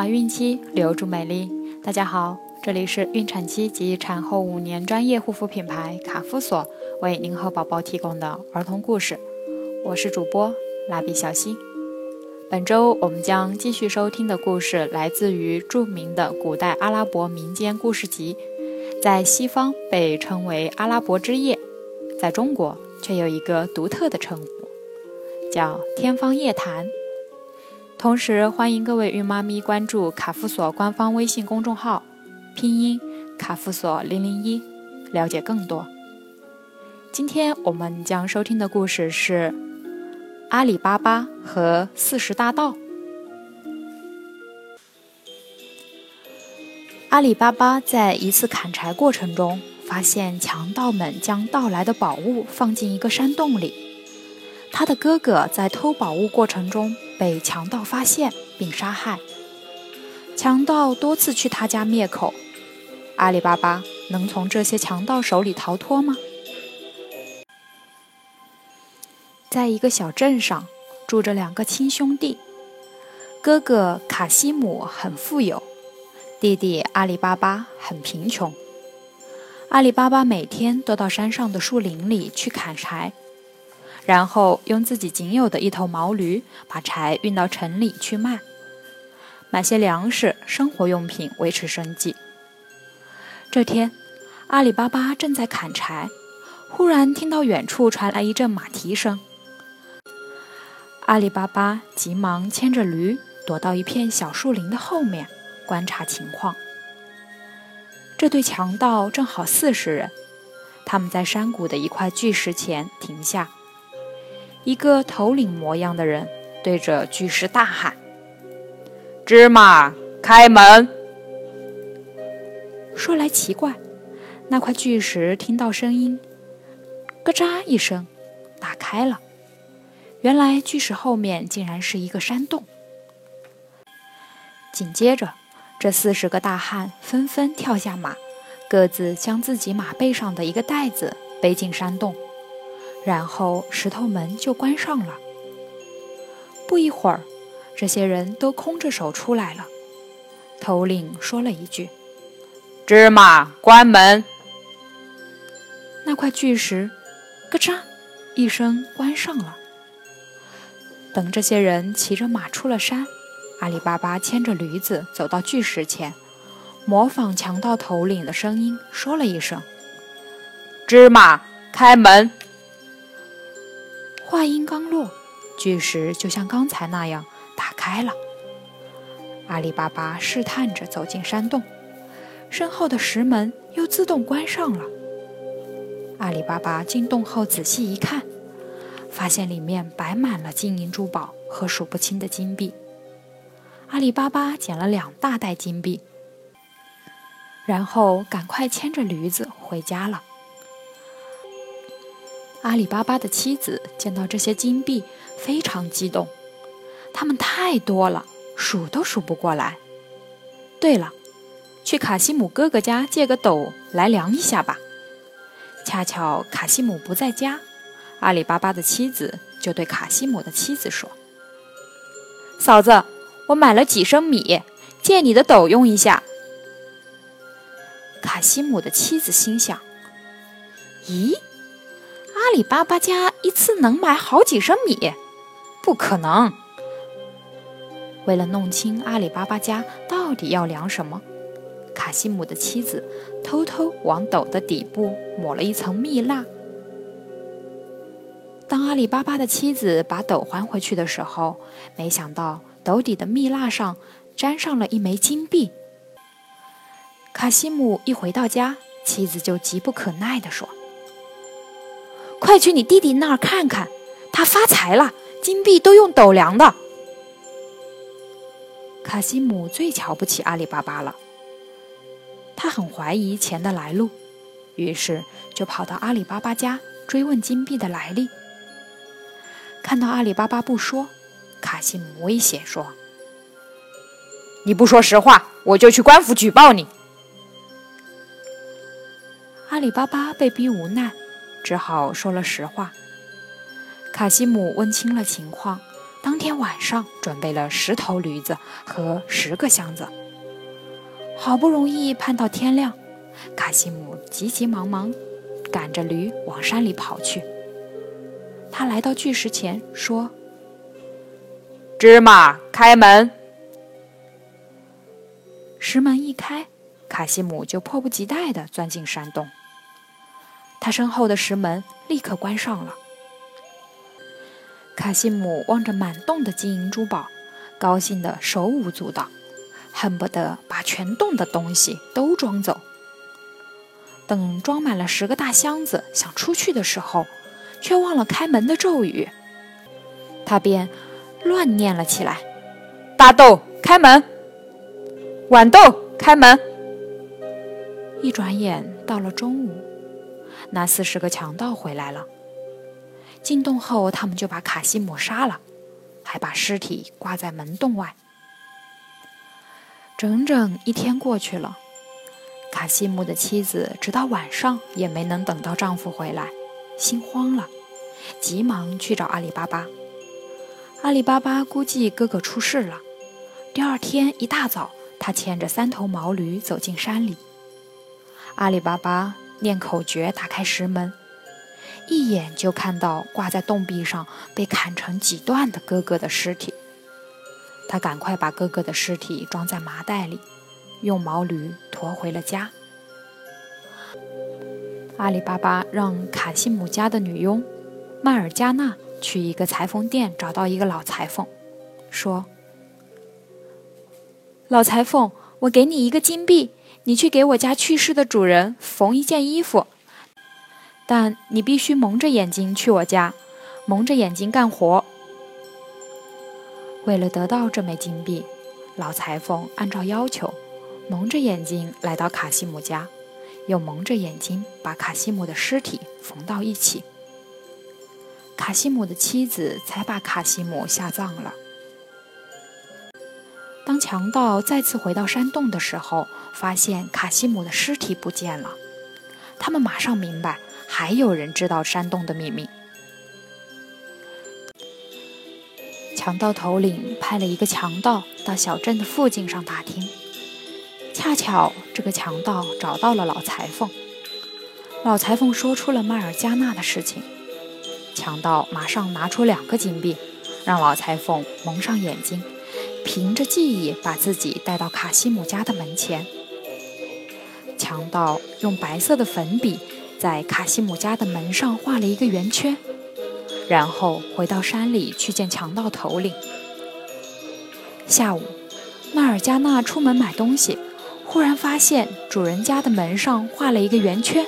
[0.00, 1.50] 怀孕期留住美丽。
[1.84, 6.66] 大家好，这里是孕产期及产后五年专业护肤品牌卡夫索
[7.02, 9.20] 为您和宝宝提供的儿童故事。
[9.84, 10.54] 我是主播
[10.88, 11.54] 蜡笔小新。
[12.48, 18.34] 本周我们将继续收听的故事来自于著名的古代阿拉伯民间故事集，
[19.02, 21.56] 在西方被称为《阿拉伯之夜》，
[22.18, 24.46] 在中国却有一个独特的称呼，
[25.52, 26.86] 叫《天方夜谭》。
[28.00, 32.02] 同时，欢迎各位孕妈咪关注卡夫索官方微信公众号，
[32.54, 32.98] 拼音
[33.38, 34.62] 卡夫索零零一，
[35.12, 35.86] 了解更多。
[37.12, 39.54] 今天我们将收听的故事是
[40.48, 42.74] 阿里巴巴和四十大盗。
[47.10, 53.79] 阿里巴巴在一次砍柴过程中，发现强盗们将盗来的宝物放进一个山洞里。
[54.72, 59.18] 他的哥哥在偷宝物过程中被强盗发现并杀害，
[60.36, 62.32] 强盗多次去他家灭口。
[63.16, 66.16] 阿里巴巴能从这些强盗手里逃脱吗？
[69.50, 70.66] 在一个小镇上，
[71.06, 72.38] 住着两个亲兄弟，
[73.42, 75.62] 哥哥卡西姆很富有，
[76.40, 78.54] 弟弟阿里巴巴很贫穷。
[79.68, 83.12] 阿里巴巴每天都到山上的树林里去砍柴。
[84.06, 88.40] 然后用自己仅有的一头毛驴把柴运到城里去卖，
[89.50, 92.16] 买些粮食、生活用品维持生计。
[93.52, 93.92] 这天，
[94.48, 96.08] 阿里巴巴正在砍柴，
[96.70, 99.20] 忽然听到远处传来一阵马蹄声。
[101.06, 105.26] 阿里巴巴急忙牵着驴躲到一片小树林的后面
[105.66, 106.54] 观察情况。
[108.16, 110.10] 这对强盗正好四十人，
[110.86, 113.50] 他们在山谷的一块巨石前停下。
[114.64, 116.28] 一个头领模样的人
[116.62, 117.96] 对着巨石大喊
[119.24, 120.88] ：“芝麻，开门！”
[122.94, 123.74] 说来奇怪，
[124.48, 126.20] 那块巨石听到声音，
[127.24, 128.06] 咯喳一声，
[128.58, 129.20] 打开了。
[130.20, 132.64] 原来巨石后面竟然是一个山洞。
[134.72, 135.32] 紧接着，
[135.78, 138.14] 这四十个大汉纷纷跳下马，
[138.68, 142.14] 各自将自己马背上的一个袋子背进山洞。
[143.04, 145.18] 然后石头门就关上了。
[146.68, 147.22] 不一会儿，
[147.76, 149.66] 这些人都空着手出来了。
[150.60, 151.88] 头领说了一句
[152.86, 154.22] ：“芝麻，关门。”
[156.06, 156.90] 那块巨石
[157.50, 157.78] 咯嚓
[158.34, 159.56] 一声关上了。
[161.12, 163.06] 等这些人骑着马出了山，
[163.60, 166.14] 阿里巴巴牵着驴子走到巨石前，
[166.84, 169.60] 模仿强盗头领的声音说了一声
[170.86, 172.30] ：“芝麻，开门。”
[174.40, 175.10] 话音刚落，
[175.58, 178.10] 巨石就像刚才那样打开了。
[179.48, 181.62] 阿里巴巴试探着走进山洞，
[182.48, 184.82] 身后的石门又自动关上了。
[186.20, 188.22] 阿里巴巴进洞后仔细一看，
[189.10, 192.72] 发现里面摆满了金银珠宝和数不清的金币。
[193.88, 196.00] 阿里巴巴捡了两大袋金币，
[197.66, 200.22] 然后赶快牵着驴子回家了。
[202.62, 205.02] 阿里巴巴的妻子见到这些金币，
[205.38, 206.28] 非常激动。
[207.12, 208.26] 它们太多了，
[208.56, 209.78] 数都数不过来。
[210.78, 211.10] 对了，
[211.84, 214.78] 去卡西姆哥哥家借个斗来量一下吧。
[215.86, 217.60] 恰巧卡西姆不在家，
[218.20, 221.10] 阿里巴巴的妻子就对卡西姆的妻子说
[222.60, 223.02] ：“嫂子，
[223.48, 224.62] 我买了几升米，
[225.02, 226.22] 借你的斗用一下。”
[228.22, 229.80] 卡西姆的妻子心想
[231.08, 231.34] ：“咦？”
[232.40, 235.12] 阿里巴巴家一次能买好几升米？
[235.82, 236.50] 不可能！
[238.24, 241.20] 为了弄清阿里巴巴家到底要量什么，
[241.94, 243.04] 卡西姆的妻子
[243.44, 246.46] 偷偷往斗的底部抹了一层蜜蜡。
[248.66, 251.60] 当阿里巴巴的妻子把斗还回去的时候，
[251.94, 253.98] 没想到斗底的蜜蜡上
[254.34, 255.70] 沾上了一枚金币。
[257.34, 260.66] 卡西姆一回到家，妻子就急不可耐地说。
[262.50, 263.86] 快去你弟弟那儿看看，
[264.32, 266.74] 他发财了，金币都用斗量的。
[269.04, 271.14] 卡西姆最瞧不起阿里巴巴了，
[272.56, 274.10] 他很怀疑钱的来路，
[274.74, 275.22] 于是
[275.54, 278.28] 就跑到阿里巴巴家追问金币的来历。
[279.80, 281.06] 看到阿里巴巴不说，
[281.60, 282.88] 卡西姆威胁说
[284.66, 286.88] ：“你不说实话，我就去官府举报你。”
[289.70, 291.12] 阿里巴巴被逼无奈。
[291.64, 292.92] 只好说了实话。
[294.12, 295.80] 卡西姆问清了情况，
[296.22, 300.06] 当天晚上准备了十头驴子和十个箱子。
[301.38, 302.92] 好不容易盼到天亮，
[303.56, 305.12] 卡西姆急急忙忙
[305.72, 307.42] 赶着驴往山里跑去。
[308.70, 310.30] 他来到巨石前，说
[311.98, 313.30] ：“芝麻，开门！”
[315.78, 316.66] 石门一开，
[317.08, 319.48] 卡西姆就迫不及待地钻进山洞。
[320.80, 322.94] 他身后的石门立刻关上了。
[324.96, 327.28] 卡西姆望着满洞的金银珠宝，
[327.78, 329.28] 高兴得手舞足蹈，
[329.92, 332.80] 恨不得把全洞的东西都装走。
[334.26, 337.26] 等装满了十个大箱子，想出去的时候，
[337.80, 339.28] 却忘了开门的咒语，
[340.46, 340.88] 他便
[341.44, 342.38] 乱念了起来
[343.18, 344.22] ：“大豆，开门！
[345.48, 345.78] 豌豆，
[346.18, 346.58] 开门！”
[348.22, 349.89] 一转眼到了中午。
[350.72, 352.26] 那四十个强盗回来了。
[353.42, 355.60] 进洞后，他们就把卡西姆杀了，
[356.22, 358.14] 还把尸体挂在门洞外。
[360.18, 361.78] 整整一天过去了，
[362.70, 366.50] 卡西姆的妻子直到晚上也没能等到丈夫回来，
[366.98, 367.66] 心慌了，
[368.40, 369.86] 急忙去找阿里巴巴。
[371.02, 373.00] 阿里巴巴估计哥哥出事了。
[373.72, 377.38] 第二天一大早，他牵着三头毛驴走进山里。
[378.56, 379.36] 阿里巴巴。
[379.60, 381.12] 念口诀，打开石门，
[382.08, 386.74] 一眼就看到挂在洞壁上被砍成几段的哥哥的尸体。
[387.88, 390.40] 他赶快把哥哥的尸体装在麻袋里，
[391.02, 392.70] 用毛驴驮回了家。
[395.16, 397.62] 阿里巴巴让卡西姆家的女佣
[398.22, 401.46] 麦尔加纳去一个裁缝店找到一个老裁缝，
[402.10, 402.46] 说
[404.68, 406.70] ：“老裁缝，我给你一个金币。”
[407.10, 409.88] 你去给我家去世的主人缝一件衣服，
[411.08, 413.34] 但你必须蒙着眼睛去我家，
[413.84, 415.04] 蒙着眼睛干活。
[417.06, 418.44] 为了得到这枚金币，
[418.94, 420.54] 老裁缝按照要求，
[421.08, 423.08] 蒙着眼睛来到卡西姆家，
[423.66, 427.02] 又蒙着眼睛把卡西姆的尸体缝到一起。
[428.56, 431.54] 卡西姆的妻子才把卡西姆下葬了。
[433.86, 438.70] 当强盗再次回到山洞的时候，发现卡西姆的尸体不见了。
[439.58, 442.68] 他们马上明白，还有人知道山洞的秘密。
[446.16, 450.06] 强盗头领派了一个强盗到小镇的附近上打听，
[451.14, 453.88] 恰巧这个强盗找到了老裁缝。
[455.02, 457.22] 老裁缝说出了迈尔加纳的事情，
[458.14, 460.14] 强盗马上拿出两个金币，
[460.66, 462.42] 让老裁缝蒙上眼睛。
[463.12, 466.24] 凭着记忆，把自己带到卡西姆家的门前。
[467.76, 469.80] 强盗用白色的粉笔
[470.16, 472.76] 在卡西姆家的门上画了一个圆圈，
[473.68, 476.32] 然后回到山里去见强盗头领。
[478.06, 478.42] 下午，
[479.12, 480.78] 纳尔加纳出门买东西，
[481.26, 484.46] 忽然发现主人家的门上画了一个圆圈，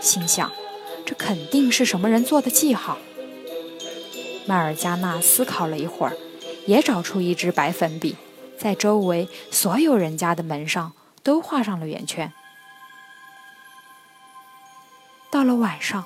[0.00, 0.50] 心想：
[1.04, 2.96] 这肯定是什么人做的记号。
[4.46, 6.16] 迈尔加纳思考了一会儿。
[6.66, 8.16] 也找出一支白粉笔，
[8.58, 10.92] 在周围所有人家的门上
[11.22, 12.32] 都画上了圆圈。
[15.30, 16.04] 到了晚上，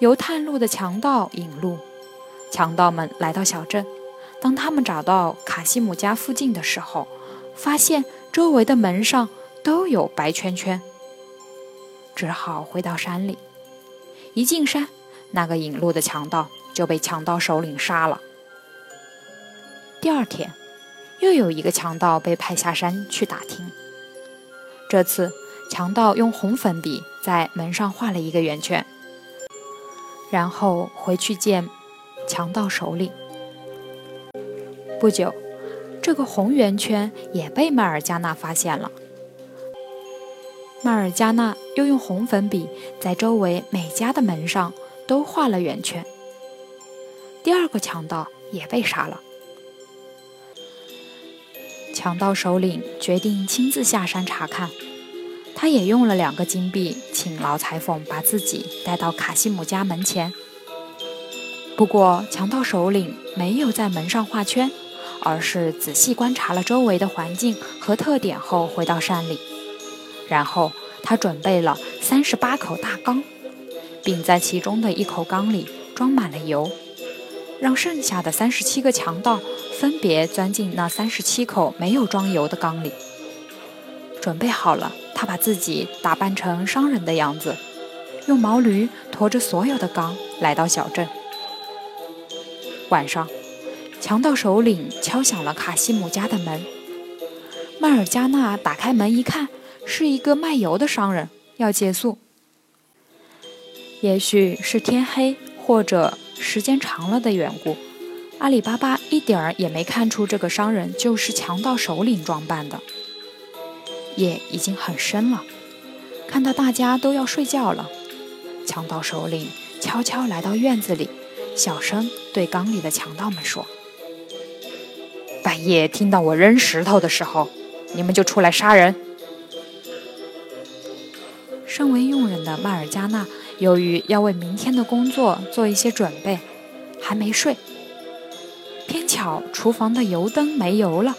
[0.00, 1.78] 由探路的强盗引路，
[2.50, 3.86] 强盗们来到小镇。
[4.40, 7.06] 当他们找到卡西姆家附近的时候，
[7.54, 9.28] 发现周围的门上
[9.62, 10.80] 都有白圈圈，
[12.14, 13.36] 只好回到山里。
[14.34, 14.88] 一进山，
[15.32, 18.20] 那个引路的强盗就被强盗首领杀了。
[20.00, 20.50] 第二天，
[21.18, 23.70] 又有一个强盗被派下山去打听。
[24.88, 25.30] 这次，
[25.70, 28.86] 强盗用红粉笔在门上画了一个圆圈，
[30.30, 31.68] 然后回去见
[32.26, 33.12] 强盗首领。
[34.98, 35.34] 不久，
[36.00, 38.90] 这个红圆圈也被迈尔加纳发现了。
[40.82, 42.66] 迈尔加纳又用红粉笔
[42.98, 44.72] 在周围每家的门上
[45.06, 46.06] 都画了圆圈。
[47.42, 49.20] 第二个强盗也被杀了。
[51.92, 54.70] 强盗首领决定亲自下山查看，
[55.54, 60.32] 他也用了两个金币，请老裁缝把自己带到卡西姆家门前。
[61.76, 64.70] 不过，强盗首领没有在门上画圈，
[65.20, 69.38] 而是仔细观察了周围的环境和特点后，回到山里。
[70.28, 73.22] 然后，他准备了三十八口大缸，
[74.04, 76.70] 并在其中的一口缸里装满了油，
[77.60, 79.40] 让剩下的三十七个强盗。
[79.80, 82.92] 分别钻进那三十七口没有装油的缸里。
[84.20, 87.56] 准备好了，他把自己打扮成商人的样子，
[88.26, 91.08] 用毛驴驮着所有的缸来到小镇。
[92.90, 93.26] 晚上，
[94.02, 96.60] 强盗首领敲响了卡西姆家的门。
[97.78, 99.48] 麦尔加纳打开门一看，
[99.86, 102.18] 是一个卖油的商人要借宿。
[104.02, 107.78] 也许是天黑，或者时间长了的缘故，
[108.40, 112.80] 阿里巴巴一点儿也没看出这个商人就是强盗首领装扮的。
[114.16, 115.44] 夜已经很深了，
[116.26, 117.90] 看到大家都要睡觉了，
[118.66, 119.46] 强盗首领
[119.78, 121.10] 悄悄来到院子里，
[121.54, 123.66] 小声对缸里的强盗们说
[125.44, 127.50] ：“半夜听到我扔石头的时候，
[127.92, 128.94] 你们就出来杀人。”
[131.68, 133.26] 身为佣人的迈尔加纳，
[133.58, 136.40] 由于要为明天的工作做一些准备，
[137.02, 137.54] 还没睡。
[138.90, 141.14] 偏巧厨房的油灯没油了，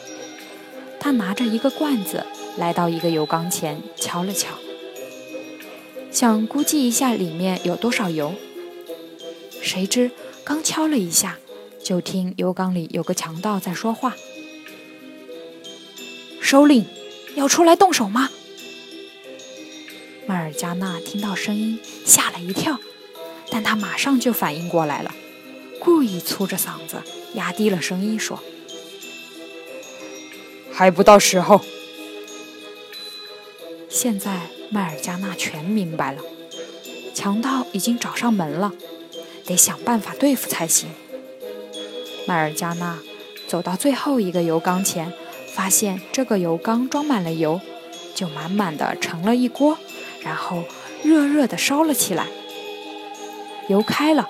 [0.99, 2.25] 他拿着一个罐子。
[2.57, 4.49] 来到一个油缸前，敲了敲，
[6.11, 8.35] 想估计一下里面有多少油。
[9.61, 10.11] 谁知
[10.43, 11.39] 刚敲了一下，
[11.81, 14.17] 就听油缸里有个强盗在说话
[16.43, 16.85] ：“首领，
[17.35, 18.29] 要出来动手吗？”
[20.27, 22.77] 迈尔加纳听到声音，吓了一跳，
[23.49, 25.15] 但他马上就反应过来了，
[25.79, 27.01] 故意粗着嗓子，
[27.33, 28.39] 压低了声音说
[30.71, 31.61] ：“还不到时候。”
[33.89, 36.21] 现在麦尔加纳全明白了，
[37.13, 38.71] 强盗已经找上门了，
[39.45, 40.89] 得想办法对付才行。
[42.25, 42.99] 麦尔加纳
[43.47, 45.11] 走到最后一个油缸前，
[45.53, 47.59] 发现这个油缸装满了油，
[48.15, 49.77] 就满满的盛了一锅，
[50.21, 50.63] 然后
[51.03, 52.27] 热热的烧了起来。
[53.67, 54.29] 油开了，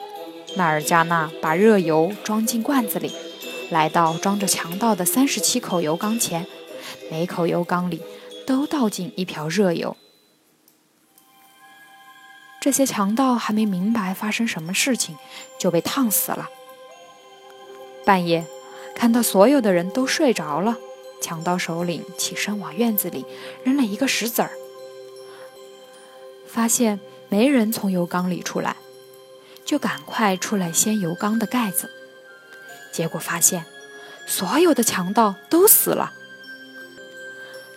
[0.55, 3.11] 纳尔加纳把热油装进罐子里，
[3.69, 6.45] 来到装着强盗的三十七口油缸前，
[7.09, 8.01] 每口油缸里。
[8.43, 9.95] 都倒进一瓢热油。
[12.59, 15.15] 这些强盗还没明白发生什么事情，
[15.59, 16.49] 就被烫死了。
[18.03, 18.45] 半夜，
[18.93, 20.75] 看到所有的人都睡着了，
[21.21, 23.25] 强盗首领起身往院子里
[23.63, 24.51] 扔了一个石子儿，
[26.45, 28.75] 发现没人从油缸里出来，
[29.71, 31.89] 就赶快出来掀油缸的盖子，
[32.91, 33.63] 结果发现
[34.27, 36.11] 所有的强盗都死了。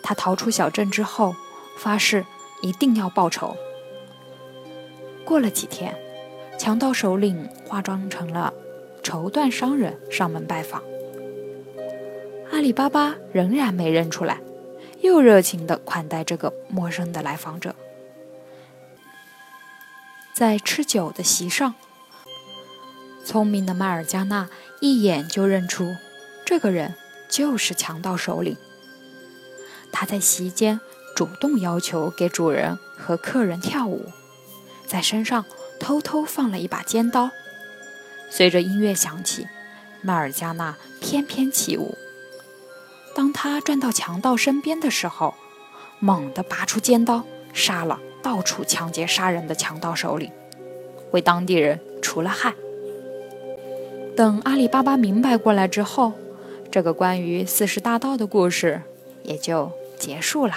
[0.03, 1.37] 他逃出小镇之后，
[1.79, 2.27] 发誓
[2.63, 3.57] 一定要报仇。
[5.25, 5.97] 过了几天，
[6.59, 8.53] 强盗首领化妆成了
[9.05, 10.83] 绸缎商人上门拜访。
[12.51, 14.41] 阿里巴巴仍然没认出来，
[15.01, 17.73] 又热情地款待这个陌生的来访者。
[20.35, 21.75] 在吃酒的席上，
[23.25, 24.49] 聪明的迈尔加纳
[24.81, 25.95] 一眼就认出，
[26.45, 26.97] 这个人
[27.29, 28.57] 就是强盗首领。
[29.93, 30.81] 他在席间
[31.15, 34.11] 主动要求给主人和客人跳舞，
[34.85, 35.45] 在身上
[35.79, 37.31] 偷偷放了一把尖刀。
[38.29, 39.47] 随着音乐响起，
[40.03, 41.97] 迈尔加纳翩翩起舞。
[43.15, 45.37] 当他转到强盗身边的时候，
[46.01, 47.23] 猛地拔出尖刀，
[47.53, 50.33] 杀了到处抢劫杀人的强盗首领，
[51.13, 52.53] 为当地人除了害。
[54.17, 56.13] 等阿里巴巴明白过来之后，
[56.73, 58.83] 这个关于四十大盗的故事
[59.23, 59.71] 也就。
[59.97, 60.53] 结束了。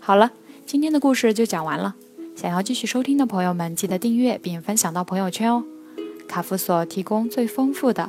[0.00, 0.30] 好了，
[0.64, 1.96] 今天的故事就讲完了。
[2.36, 5.64] 想要继续收听的朋友们，记得订阅并分享到朋友圈哦。
[6.26, 8.08] 卡夫所提供最丰富的